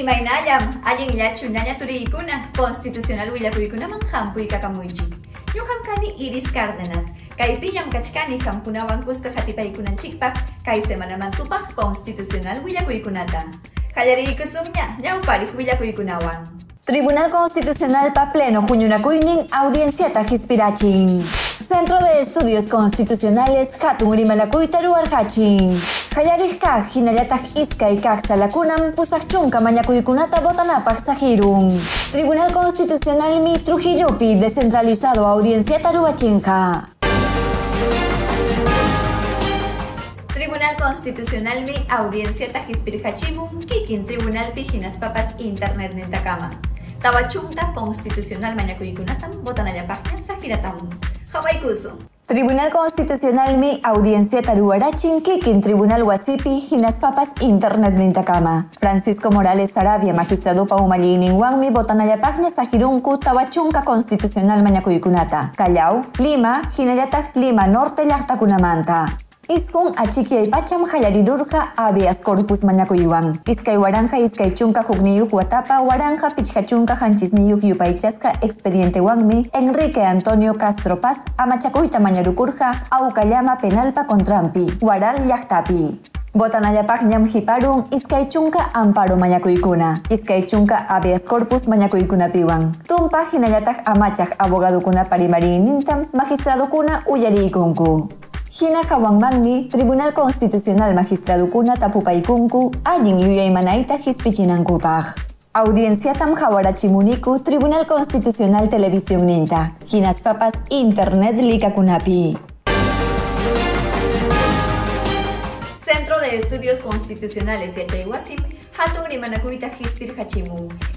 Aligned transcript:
Imaynallam, 0.00 0.80
allinllachu 0.82 1.46
ñaña 1.52 1.76
turiyikuna, 1.78 2.48
constitucional 2.56 3.28
willakuykunaman 3.32 4.00
hampuy 4.12 4.46
kakamuychi. 4.48 5.04
Ñuqam 5.54 5.80
kani 5.84 6.08
Iris 6.16 6.48
Cárdenas, 6.54 7.04
kaypillam 7.36 7.90
kachkani 7.92 8.38
hampunawan 8.40 9.04
kuska 9.04 9.28
hatipaykunanchikpaq, 9.36 10.34
kay 10.64 10.80
semanamantupaq 10.88 11.74
constitucional 11.76 12.64
willakuykunata. 12.64 13.44
Qallariykusumña, 13.94 14.96
ñawpariq 15.04 15.52
willakuykunawan. 15.58 16.48
Tribunal 16.86 17.30
Constitucional 17.30 18.12
pa 18.14 18.32
pleno 18.32 18.62
Juñunacuynin 18.62 19.46
audiencia 19.52 20.08
tajispirachin. 20.12 21.22
Centro 21.80 21.98
de 22.04 22.20
Estudios 22.20 22.66
Constitucionales 22.68 23.68
Hatun 23.80 24.14
Rimanakuytaru 24.14 24.94
Arhachin. 24.94 25.80
Hayarijkaj 26.14 26.92
hinallataj 26.92 27.40
iskay 27.56 27.96
kaq 27.96 28.26
salakunam 28.28 28.92
pusaq 28.92 29.24
chunka 29.24 29.60
mañakuykunata 29.64 30.42
botanapaq 30.44 31.00
sajirun. 31.06 31.80
Tribunal 32.12 32.52
Constitucional 32.52 33.40
mi 33.40 33.56
Trujillopi 33.58 34.34
descentralizado 34.34 35.26
audiencia 35.26 35.78
taruachinja. 35.80 36.58
Tribunal 40.34 40.76
Constitucional 40.76 41.62
mi 41.62 41.76
audiencia 41.88 42.52
tajispirhachimun 42.52 43.64
kikin 43.64 44.04
Tribunal 44.04 44.52
Pijinas 44.52 44.98
Papas 45.00 45.32
Internet 45.38 45.94
Nintakama. 45.94 46.50
Tawachunta 47.00 47.72
Constitucional 47.72 48.54
Mañakuykunatam 48.54 49.32
botanallapaqña 49.40 50.20
sajiratamun. 50.26 51.09
Tribunal 52.26 52.70
Constitucional 52.70 53.56
mi 53.56 53.80
audiencia 53.82 54.40
taruarachin 54.40 55.22
kikin 55.22 55.60
Tribunal 55.60 56.02
Wasipi 56.02 56.60
Hinas 56.60 56.98
Papas 57.00 57.28
Internet 57.40 57.94
Nintacama. 57.94 58.66
Francisco 58.78 59.30
Morales 59.30 59.76
Arabia, 59.76 60.12
magistrado 60.12 60.66
Paumalinin 60.66 61.32
Wangmi 61.32 61.70
Botanayapagna 61.70 62.50
Sajirunku 62.50 63.18
Tawachunca 63.18 63.82
Constitucional 63.84 64.62
Mañakuykunata. 64.62 65.52
Callao, 65.56 66.06
Lima, 66.18 66.62
Hinayatak 66.76 67.34
Lima 67.34 67.66
Norte 67.66 68.04
Llaqtakunamanta. 68.06 69.29
Iskun 69.50 69.90
achiki 69.98 70.46
pacham 70.46 70.84
hallarirurqa 70.86 71.60
habeas 71.76 72.20
corpus 72.22 72.60
mañakuywan. 72.62 73.40
Iskay 73.50 73.76
waranja 73.82 74.18
iskay 74.22 74.54
chunka 74.54 74.82
hugniyuq 74.86 75.32
watapa 75.32 75.80
waranja 75.82 76.30
pichkachunka 76.36 76.94
yupaychasqa 77.62 78.32
expediente 78.42 79.00
wanmi 79.00 79.50
Enrique 79.52 80.04
Antonio 80.06 80.54
Castro 80.54 80.96
Paz 80.96 81.16
amachakuyta 81.36 81.98
mañarukurqa 81.98 82.74
awkallama 82.92 83.56
penalpa 83.56 84.04
contrampi 84.04 84.70
waral 84.80 85.26
llaqtapi. 85.26 85.98
Botanallapaq 86.32 87.02
ñam 87.02 87.26
hiparun 87.26 87.86
iskay 87.90 88.30
chunka 88.30 88.70
amparo 88.72 89.16
mañakuykuna. 89.16 89.98
Iskay 90.10 90.46
chunka 90.46 90.86
habeas 90.88 91.24
corpus 91.24 91.66
mañakuykunapiwan. 91.66 92.72
Tumpa 92.86 93.24
hinallataq 93.32 93.82
amachaq 93.84 94.30
abogadokuna 94.38 95.04
parimarinintam 95.06 96.06
magistradokuna 96.14 97.02
uyariykunku. 97.10 98.19
Hina 98.50 98.82
Hawangmangmi, 98.82 99.68
Tribunal 99.70 100.12
Constitucional 100.12 100.92
Magistradukuna 100.92 101.76
Tapupaykunku, 101.76 102.74
allin 102.84 103.20
yuyaymanaita 103.20 103.96
hispichinankupaj. 103.96 105.04
Audiencia 105.54 106.14
tam 106.14 106.34
Hawarachimuniku, 106.34 107.38
Tribunal 107.38 107.86
Constitucional 107.86 108.68
Televisión 108.68 109.26
Ninta. 109.26 109.70
Hinas 109.92 110.20
papas 110.20 110.54
Internet 110.68 111.36
Likakunapi. 111.36 112.36
Centro 115.84 116.18
de 116.18 116.38
Estudios 116.38 116.80
Constitucionales 116.80 117.76
de 117.76 117.86
Chayhuasim, 117.86 118.38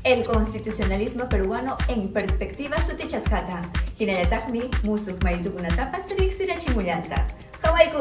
El 0.04 0.26
constitucionalismo 0.26 1.28
peruano 1.28 1.78
en 1.90 2.14
perspectiva 2.14 2.78
sutichasjata, 2.78 3.70
Hinayatahmi, 4.00 4.70
Musuk 4.84 5.22
Maitukunatapas 5.22 6.04
Rixirachimuyanta, 6.18 7.28
Hawaii 7.62 7.92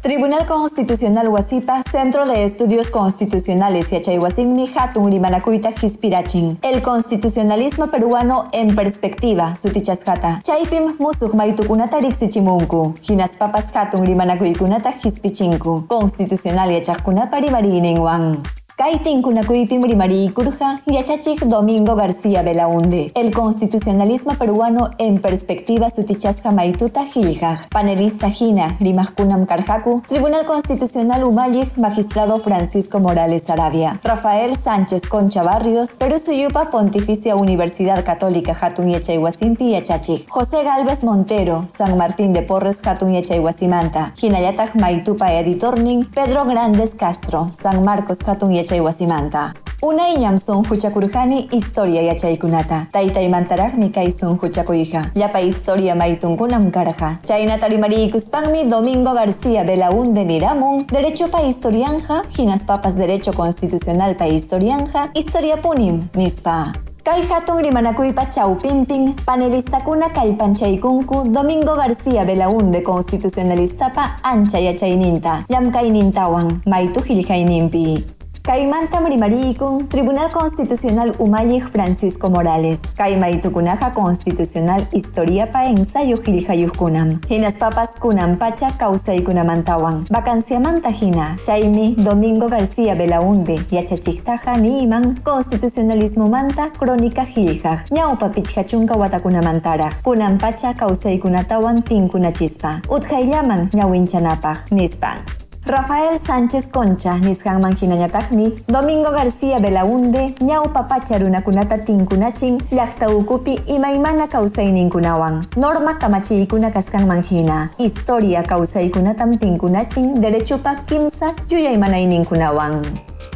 Tribunal 0.00 0.46
Constitucional 0.46 1.26
Huasipa, 1.28 1.82
Centro 1.90 2.24
de 2.24 2.44
Estudios 2.44 2.88
Constitucionales 2.88 3.90
Yachayhuasinmi 3.90 4.70
Hatun 4.72 5.10
Rimanakuita 5.10 5.70
Hispirachin. 5.70 6.56
El 6.62 6.82
constitucionalismo 6.82 7.88
peruano 7.88 8.48
en 8.52 8.76
perspectiva, 8.76 9.56
Sutichasjata. 9.60 10.40
Chaipim 10.44 10.94
Musuk 11.00 11.34
Maitukunata 11.34 11.98
Rixichimunku. 11.98 12.94
Hinas 13.08 13.30
Papas 13.30 13.74
Hatun 13.74 14.06
Rimanakuykunata 14.06 14.94
Hispichinku. 15.02 15.86
Constitucional 15.88 16.70
Yachajkunapa 16.70 17.40
Rimarinenwan. 17.40 18.42
Kaitin 18.78 19.22
Kunakuipim 19.22 19.82
Rimari 19.82 20.28
Kurja 20.32 20.78
Yachachik 20.86 21.40
Domingo 21.46 21.96
García 21.96 22.44
Belaunde. 22.44 23.10
El 23.16 23.34
constitucionalismo 23.34 24.34
peruano 24.34 24.90
en 24.98 25.20
perspectiva 25.20 25.90
Sutichasca 25.90 26.52
Maituta 26.52 27.04
Giljaj. 27.04 27.66
Panelista 27.70 28.30
Gina 28.30 28.76
Rimajkunam 28.78 29.46
Karjaku. 29.46 30.02
Tribunal 30.08 30.46
Constitucional 30.46 31.24
Umayik 31.24 31.76
Magistrado 31.76 32.38
Francisco 32.38 33.00
Morales 33.00 33.50
Arabia. 33.50 33.98
Rafael 34.04 34.56
Sánchez 34.56 35.08
Concha 35.08 35.42
Barrios. 35.42 35.96
Perú 35.96 36.20
Suyupa 36.20 36.70
Pontificia 36.70 37.34
Universidad 37.34 38.04
Católica 38.04 38.56
Hatun 38.60 38.90
Yachayhuasimpi 38.90 39.72
Yachachik. 39.72 40.28
José 40.28 40.62
Galvez 40.62 41.02
Montero. 41.02 41.64
San 41.66 41.98
Martín 41.98 42.32
de 42.32 42.42
Porres 42.42 42.86
Hatun 42.86 43.12
Yachayhuasimanta. 43.12 44.12
Ginayataj 44.14 44.76
Maitupa 44.76 45.32
Editorning. 45.32 46.04
Pedro 46.14 46.44
Grandes 46.44 46.94
Castro. 46.94 47.50
San 47.60 47.82
Marcos 47.82 48.18
Hatun 48.24 48.52
Yachayhuasimanta. 48.68 49.38
Yachaywasimanta. 49.38 49.54
Una 49.82 50.08
iñamsun 50.08 50.64
huchakurjani 50.66 51.48
historia 51.50 52.02
yachaykunata. 52.02 52.86
Taytaymantaraqmi 52.92 53.90
kaysun 53.90 54.38
huchakuyja. 54.38 55.10
Llapa 55.14 55.38
historia 55.38 55.94
maytunkunam 55.94 56.70
karja. 56.70 57.18
Chayna 57.24 57.58
tarimarikuspanmi 57.58 58.64
Domingo 58.64 59.14
García 59.14 59.64
Belaunde 59.64 60.24
Niramun. 60.24 60.86
Derecho 60.86 61.28
pa 61.28 61.38
historianja. 61.38 62.22
Hinas 62.36 62.62
papas 62.62 62.96
derecho 62.96 63.32
constitucional 63.32 64.16
pa 64.16 64.24
historianja. 64.24 65.10
Historia 65.14 65.56
punim. 65.56 66.08
Nispa. 66.14 66.72
Kay 67.04 67.22
hatun 67.22 67.62
rimanakuypa 67.62 68.26
chawpinpin, 68.26 69.14
panelistakuna 69.24 70.10
kallpanchaykunku 70.10 71.32
Domingo 71.32 71.74
García 71.76 72.24
Belaunde 72.24 72.82
constitucionalistapa 72.82 74.18
ancha 74.22 74.58
yachayninta, 74.58 75.46
llamkaynintawan, 75.48 76.60
hiljayninpi. 77.08 78.17
Caimanta 78.48 78.98
Marimarikun, 79.02 79.88
Tribunal 79.90 80.30
Constitucional 80.32 81.14
Umayik 81.18 81.68
Francisco 81.68 82.30
Morales. 82.30 82.80
Kaimaitukunaja 82.96 83.92
Constitucional 83.92 84.88
Historia 84.90 85.50
pa 85.50 85.66
ensayo 85.66 86.16
Giljayukunam. 86.16 87.20
Hinas 87.28 87.56
papas 87.56 87.90
kunam 88.00 88.38
pacha 88.38 88.70
causa 88.78 89.14
y 89.14 89.22
kunamantawan. 89.22 90.06
Vacancia 90.08 90.58
mantajina. 90.60 91.36
Chaimi 91.44 91.94
Domingo 91.98 92.48
García 92.48 92.94
Belaunde. 92.94 93.60
Yachachiktaja 93.70 94.56
Niman. 94.56 95.20
Constitucionalismo 95.22 96.30
manta 96.30 96.70
crónica 96.70 97.26
Giljaj. 97.26 97.90
Ñaupa 97.90 98.32
pichhachunka 98.32 98.96
watakunamantara. 98.96 99.90
Kunam 100.02 100.38
pacha 100.38 100.72
causa 100.72 101.10
y 101.10 101.18
kunatawan 101.18 101.82
tinkunachispa. 101.82 102.80
Utjaillaman 102.88 103.68
ñawinchanapaj. 103.74 104.70
Nispan. 104.70 105.37
Rafael 105.68 106.18
Sánchez 106.18 106.68
Concha, 106.68 107.18
Nishan 107.18 107.60
Manjinañatagmi, 107.60 108.64
Domingo 108.68 109.10
García 109.10 109.58
Belaunde, 109.58 110.34
Ñau 110.40 110.72
Papacha 110.72 111.18
Runakunata 111.18 111.84
Tinkunachin, 111.84 112.56
Llaqta 112.70 113.10
Ukupi 113.10 113.60
y 113.66 113.78
Maimana 113.78 114.28
Kausaininkunawan, 114.28 115.46
Norma 115.56 115.98
Kamachikuna 115.98 116.70
Kaskan 116.70 117.06
Manjina, 117.06 117.70
Historia 117.76 118.44
Kausaikunatam 118.44 119.36
Tinkunachin, 119.36 120.22
Derecho 120.22 120.56
pa 120.62 120.76
Kimsa, 120.86 121.34
Yuyaimanaininkunawan. 121.50 122.82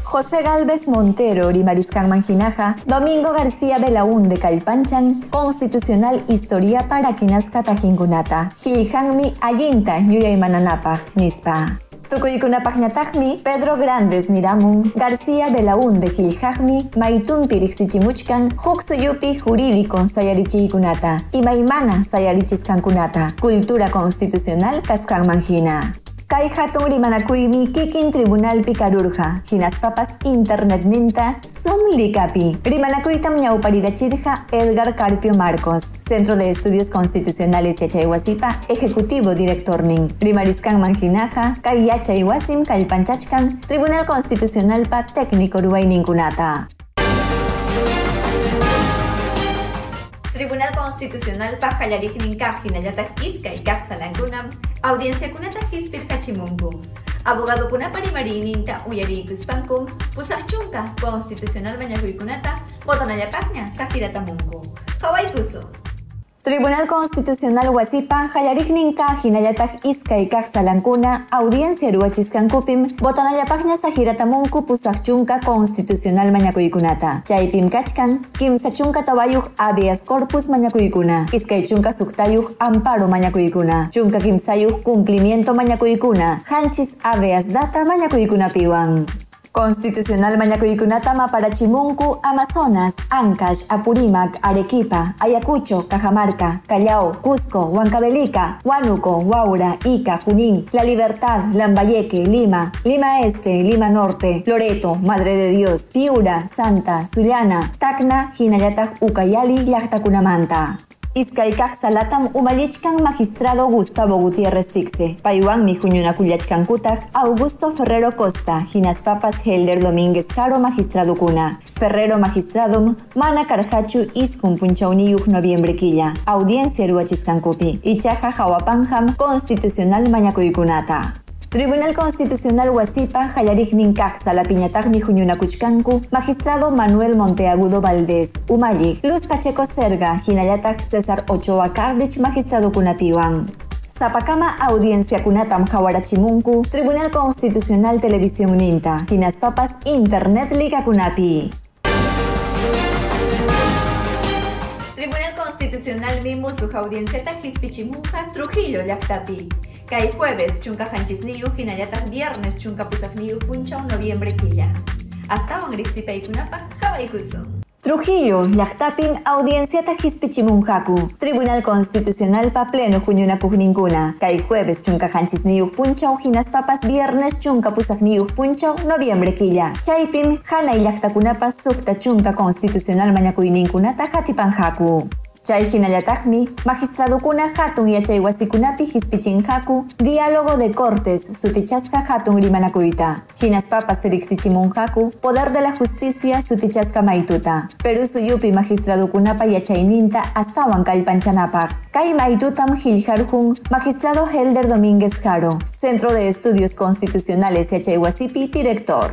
José 0.03 0.43
Galvez 0.43 0.89
Montero, 0.89 1.51
Rimariscan 1.51 2.09
Manjinaja, 2.09 2.77
Domingo 2.87 3.35
García 3.35 3.79
Belaunde 3.79 4.39
Calpanchan, 4.39 5.21
Constitucional 5.29 6.23
Historia 6.29 6.89
para 6.89 7.15
Kinazka 7.15 7.63
Tajinkunata, 7.63 8.53
Giljanmi 8.57 9.35
Ayinta, 9.43 9.99
Yuyaimananapaj, 9.99 11.15
Nispa. 11.15 11.79
Tukuykunapaqñataqmi 12.13 13.41
Pedro 13.43 13.79
Grandes 13.79 14.29
Niramun, 14.29 14.93
García 14.95 15.49
de 15.49 15.63
la 15.63 15.77
Unde 15.77 16.11
Giljajmi, 16.11 16.91
Maitun 16.95 17.49
Pirixichimuchkan, 17.49 18.51
huk 18.63 18.83
suyupi 18.83 19.39
jurídico 19.39 20.07
sayarichiykunata, 20.07 21.23
imaymana 21.33 22.05
sayarichiskankunata, 22.05 23.35
cultura 23.41 23.91
constitucional 23.91 24.83
kaskanmanhina. 24.83 26.02
Kai 26.33 26.49
hatun 26.49 26.89
rimanakuymi 26.89 27.67
kikin 27.77 28.11
tribunal 28.11 28.63
picarurja, 28.65 29.43
hinas 29.51 29.75
papas 29.83 30.09
internet 30.25 30.81
ninta, 30.85 31.35
sum 31.47 31.93
likapi. 31.93 32.57
Rimanakuytam 32.65 33.37
ñauparirachirja 33.37 34.47
Edgar 34.51 34.97
Carpio 34.97 35.35
Marcos, 35.35 35.99
Centro 36.09 36.35
de 36.37 36.49
Estudios 36.49 36.89
Constitucionales 36.89 37.79
Yachayhuasipa, 37.83 38.63
Ejecutivo 38.71 39.35
Director 39.35 39.83
nin. 39.85 40.09
Rimariscan 40.21 40.81
manjinaja, 40.81 41.59
Kai 41.63 41.85
Yachayhuasim 41.87 42.65
Kalpanchachkan, 42.65 43.61
Tribunal 43.69 44.07
Constitucional 44.07 44.89
pa 44.89 45.05
técnico 45.05 45.61
ruay 45.61 45.85
ninkunata. 45.85 46.67
Tribunal 50.43 50.75
Constitucional 50.75 51.55
Pajallarik 51.63 52.19
Ninkaj 52.19 52.67
Hinayatak 52.67 53.15
Iskay 53.23 53.63
Kaksalankunam 53.63 54.51
Audiencia 54.83 55.31
Kunata 55.31 55.63
Hispir 55.71 56.03
Hachimunku 56.11 56.83
Abogado 57.23 57.71
Kunapa 57.71 58.03
Rimarininta 58.03 58.83
Uyarikuspankum 58.91 59.87
Pusachunka 60.11 60.99
Constitucional 60.99 61.79
Mañahuikunata 61.79 62.59
Botonayapakña 62.83 63.71
Sakiratamunku 63.79 64.67
Hawaikusu 64.99 65.63
Tribunal 66.43 66.89
Constitucional 66.89 67.69
Huasipa, 67.69 68.27
Jayarik 68.27 68.69
Ninka, 68.71 69.15
Jinayatak 69.15 69.79
y 69.85 70.27
Kaxalancuna, 70.27 71.29
Audiencia 71.31 71.93
Ruachiscan 71.93 72.49
Kupim, 72.49 72.89
Botanayapagna 72.97 73.77
Sajiratamun 73.77 74.49
Kupusachunka 74.49 75.39
Constitucional 75.39 76.33
Mañacuicunata, 76.33 77.23
Chaipim 77.25 77.69
Kachkan, 77.69 78.27
Kim 78.37 78.59
Sachunka 78.59 79.05
Abias 79.57 80.03
Corpus 80.03 80.49
Mañacuicuna, 80.49 81.29
Iska 81.31 81.59
y 81.59 81.65
Amparo 82.59 83.07
Mañacuicuna, 83.07 83.91
Chunka 83.91 84.19
Kimsayuj 84.19 84.83
Cumplimiento 84.83 85.55
Mañacuicuna, 85.55 86.43
Hanchis 86.45 86.89
Abias 87.05 87.47
Data 87.53 87.85
Mañacuicuna 87.85 88.49
Piwan. 88.49 89.07
Constitucional 89.53 90.39
para 91.31 91.51
Chimuncu, 91.51 92.19
Amazonas, 92.23 92.95
Ancash, 93.11 93.65
Apurímac, 93.69 94.39
Arequipa, 94.41 95.15
Ayacucho, 95.21 95.87
Cajamarca, 95.87 96.63
Callao, 96.67 97.21
Cusco, 97.21 97.67
Huancavelica, 97.67 98.59
Huánuco, 98.65 99.19
Huaura, 99.19 99.77
Ica, 99.85 100.19
Junín, 100.25 100.65
La 100.73 100.85
Libertad, 100.85 101.53
Lambayeque, 101.53 102.27
Lima, 102.27 102.73
Lima 102.85 103.21
Este, 103.21 103.63
Lima 103.63 103.91
Norte, 103.91 104.43
Loreto, 104.47 104.95
Madre 104.95 105.37
de 105.37 105.51
Dios, 105.51 105.91
Piura, 105.93 106.47
Santa, 106.47 107.07
Zuliana, 107.07 107.73
Tacna, 107.79 108.33
Jinayataj, 108.33 108.97
Ucayali, 109.01 109.67
Yachtakunamanta. 109.67 110.92
Iskaykaq 111.15 111.77
salatam 111.77 112.31
umalichkan 112.33 113.03
magistrado 113.05 113.67
Gustavo 113.69 114.17
Gutiérrez 114.17 114.67
Tixe, 114.73 115.17
payuanmi 115.23 115.75
huñunakullachkankutaj 115.77 116.99
Augusto 117.13 117.71
Ferrero 117.71 118.13
Costa, 118.17 118.63
papas 119.05 119.35
Helder 119.45 119.83
Domínguez 119.83 120.27
Caro 120.35 120.59
magistrado 120.59 121.15
kuna, 121.15 121.59
Ferrero 121.79 122.19
magistradum 122.19 122.97
mana 123.15 123.45
karhachu 123.45 124.09
iskun 124.15 124.57
punchauniyuq 124.57 125.27
noviembre 125.29 125.77
quilla, 125.77 126.15
audiencia 126.25 126.87
ruachiskankupi, 126.87 127.81
ichaja 127.83 128.33
jawapanjam 128.33 129.15
constitucional 129.17 130.09
mañakuykunata. 130.09 131.22
Tribunal 131.53 131.93
Constitucional 131.93 132.71
Huasipa, 132.71 133.31
Hayarignin 133.37 133.93
Caxa, 133.93 134.33
La 134.33 134.43
Piñatagni 134.43 135.03
Juñunacuchcancu, 135.03 136.01
Magistrado 136.11 136.71
Manuel 136.71 137.15
Monteagudo 137.15 137.83
Valdés, 137.83 138.31
Umayig, 138.49 139.05
Luz 139.05 139.27
Pacheco 139.27 139.67
Serga, 139.67 140.19
Jinayatag 140.19 140.81
César 140.81 141.27
Ochoa 141.29 141.75
Cardich, 141.75 142.19
Magistrado 142.19 142.73
Cunapiwan. 142.73 143.51
Zapacama 143.99 144.57
Audiencia 144.63 145.23
Kunatam 145.23 145.67
Hawarachimunku, 145.67 146.63
Tribunal 146.71 147.11
Constitucional 147.11 148.01
Televisión 148.01 148.57
Ninta, 148.57 149.05
Kinas 149.07 149.35
Papas 149.35 149.73
Internet 149.85 150.53
Liga 150.53 150.83
Kunapi. 150.83 151.53
Tribunal 154.97 155.35
Constitucional 155.37 156.23
Mimu 156.23 156.49
su 156.49 156.75
audiencia 156.75 157.23
Tajispichimunja, 157.23 158.33
Trujillo 158.33 158.83
Yactapi. 158.87 159.51
Kai 159.93 160.09
jueves 160.09 160.53
chunka 160.65 160.85
hanchisniyu 160.85 161.49
hinayatas 161.57 162.05
viernes 162.11 162.55
chunka 162.59 162.85
pusakniyu 162.85 163.39
puncha 163.39 163.81
noviembre 163.91 164.33
quilla. 164.41 164.67
Hasta 165.29 165.59
wangristipaykunapa 165.59 166.61
hawaikusun. 166.81 167.61
Trujillo, 167.83 168.47
Llaqtapin, 168.47 169.21
audiencia 169.25 169.83
Tajispichimunjaku, 169.83 171.11
Tribunal 171.19 171.63
Constitucional 171.63 172.51
pa 172.53 172.65
pleno 172.65 173.01
juñuna 173.01 173.39
ninguna. 173.59 174.15
Kai 174.21 174.39
jueves 174.39 174.81
chunka 174.81 175.09
hanchis 175.13 175.45
niyuj 175.45 175.75
punchau, 175.77 176.17
hinas 176.25 176.49
papas 176.49 176.81
viernes 176.81 177.39
chunka 177.41 177.71
pusak 177.71 178.01
niyuj 178.01 178.33
punchau, 178.33 178.77
noviembre 178.89 179.35
quilla. 179.35 179.75
Chaipim, 179.83 180.39
hana 180.51 180.75
y 180.75 180.81
llaqtakunapas 180.81 181.57
sukta 181.63 181.99
chunka 181.99 182.33
constitucional 182.33 183.13
mañakuy 183.13 183.51
ninkunata 183.51 184.07
hatipanjaku. 184.07 185.09
Chay 185.43 185.65
hinallataqmi 185.71 186.41
magistradukuna 186.65 187.49
hatun 187.57 187.89
yachaywasikunapi 187.89 188.85
hispichinhaku 188.85 189.87
diálogo 189.99 190.57
de 190.57 190.69
cortes 190.73 191.23
sutichasqa 191.41 191.99
hatun 192.09 192.41
rimanakuyta. 192.43 193.09
Hinaspapas 193.43 194.05
riqsichimunhaku 194.05 195.11
poder 195.21 195.51
de 195.53 195.61
la 195.63 195.73
justicia 195.73 196.43
sutichasqa 196.43 197.03
maytuta. 197.03 197.69
Perú 197.83 198.07
suyupi 198.07 198.53
magistradukunapa 198.53 199.45
yachayninta 199.47 200.23
asawan 200.37 200.85
kallpanchanapaq. 200.85 201.71
Kay 201.93 202.15
maytutam 202.15 202.77
hilharjun 202.77 203.59
magistrado 203.71 204.27
Helder 204.27 204.69
Domínguez 204.69 205.19
Caro, 205.25 205.59
Centro 205.71 206.13
de 206.13 206.29
Estudios 206.29 206.75
Constitucionales 206.75 207.73
Yachaywasipi, 207.73 208.47
director. 208.47 209.11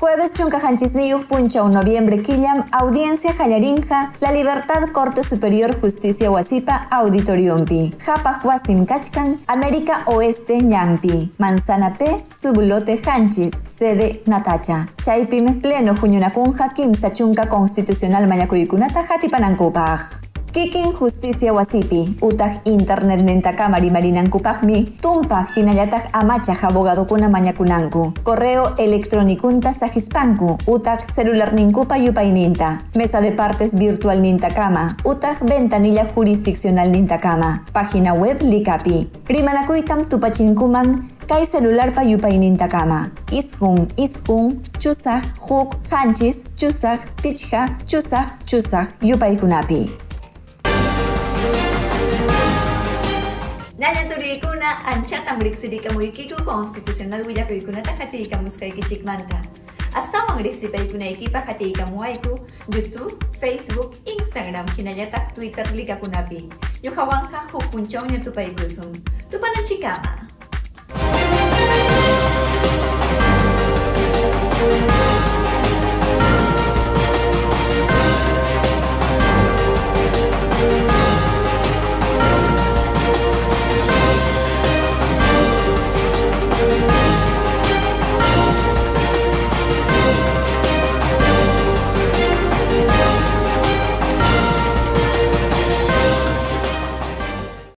Jueves 0.00 0.32
Chuncajanchisniyuj 0.32 1.26
Puncha, 1.26 1.64
un 1.64 1.72
noviembre 1.72 2.22
Killam, 2.22 2.64
Audiencia 2.70 3.32
Jayarinja, 3.32 4.12
La 4.20 4.30
Libertad 4.30 4.92
Corte 4.92 5.24
Superior 5.24 5.74
Justicia 5.80 6.30
Huasipa, 6.30 6.86
Auditoriumpi. 6.88 7.92
Japa 8.06 8.38
Huasim 8.44 8.86
Kachkan, 8.86 9.40
América 9.48 10.04
Oeste 10.06 10.62
Ñampi. 10.62 11.32
Manzana 11.38 11.94
P, 11.98 12.24
Sublote 12.28 13.02
Hanchis, 13.04 13.50
sede 13.76 14.22
Natacha. 14.26 14.86
Chaipim, 15.02 15.60
Pleno 15.60 15.96
Juñunacunja, 15.96 16.68
Kim 16.74 16.94
Sachunca 16.94 17.48
Constitucional 17.48 18.28
Mañacuicunata, 18.28 19.02
Jatipanancupaj. 19.02 20.27
Kikin 20.48 20.96
Justicia 20.96 21.52
Wasipi, 21.52 22.16
Utah 22.24 22.64
Internet 22.64 23.20
Nentakamari 23.20 23.92
Marinankupagmi, 23.92 24.96
Tumpa 24.96 25.44
Hinayatag 25.52 26.08
Amachaj 26.12 26.64
Abogado 26.64 27.04
Kuna 27.04 27.28
Mañakunanku, 27.28 28.12
Correo 28.24 28.72
Electronikunta 28.78 29.74
Sahispanku, 29.76 30.56
Utah 30.66 30.96
Celular 31.14 31.52
Ninkupa 31.52 31.96
Yupaininta, 32.00 32.80
Mesa 32.96 33.20
de 33.20 33.32
Partes 33.32 33.74
Virtual 33.76 34.20
Nintakama, 34.20 34.96
Utah 35.04 35.36
Ventanilla 35.44 36.08
Jurisdiccional 36.14 36.88
Nintakama, 36.88 37.64
Página 37.72 38.14
Web 38.14 38.40
Likapi, 38.40 39.06
Rimanakuitam 39.28 40.08
Tupachinkuman, 40.08 41.18
Kai 41.28 41.44
celular 41.44 41.92
pa 41.92 42.00
Nintacama. 42.00 43.10
Ishun, 43.30 43.86
ishun, 44.00 44.64
chusaj, 44.80 45.20
huk, 45.36 45.76
hanchis, 45.90 46.36
chusaj, 46.56 47.00
pichja, 47.20 47.68
chusaj, 47.86 48.24
chusaj, 48.46 48.88
kunapi. 49.38 50.07
Nañatori 53.78 54.40
kuna 54.42 54.82
anchata 54.84 55.34
muriksirika 55.38 55.92
muykiku 55.94 56.42
constitucional 56.44 57.22
willakuykunata 57.26 57.92
hatikamuraykichik 57.98 59.04
manta. 59.04 59.38
hati 61.40 61.72
kamu 61.72 62.02
aiku 62.02 62.40
YouTube, 62.74 63.14
Facebook, 63.40 63.94
Instagram 64.04 64.66
hinallataq 64.76 65.22
ya 65.22 65.34
Twitter 65.34 65.66
likakunapi. 65.74 66.50
Ñuqawanqa 66.82 67.38
huk 67.52 67.70
punchawña 67.70 68.18
panen 68.34 69.02
Tupananchikkama. 69.30 70.28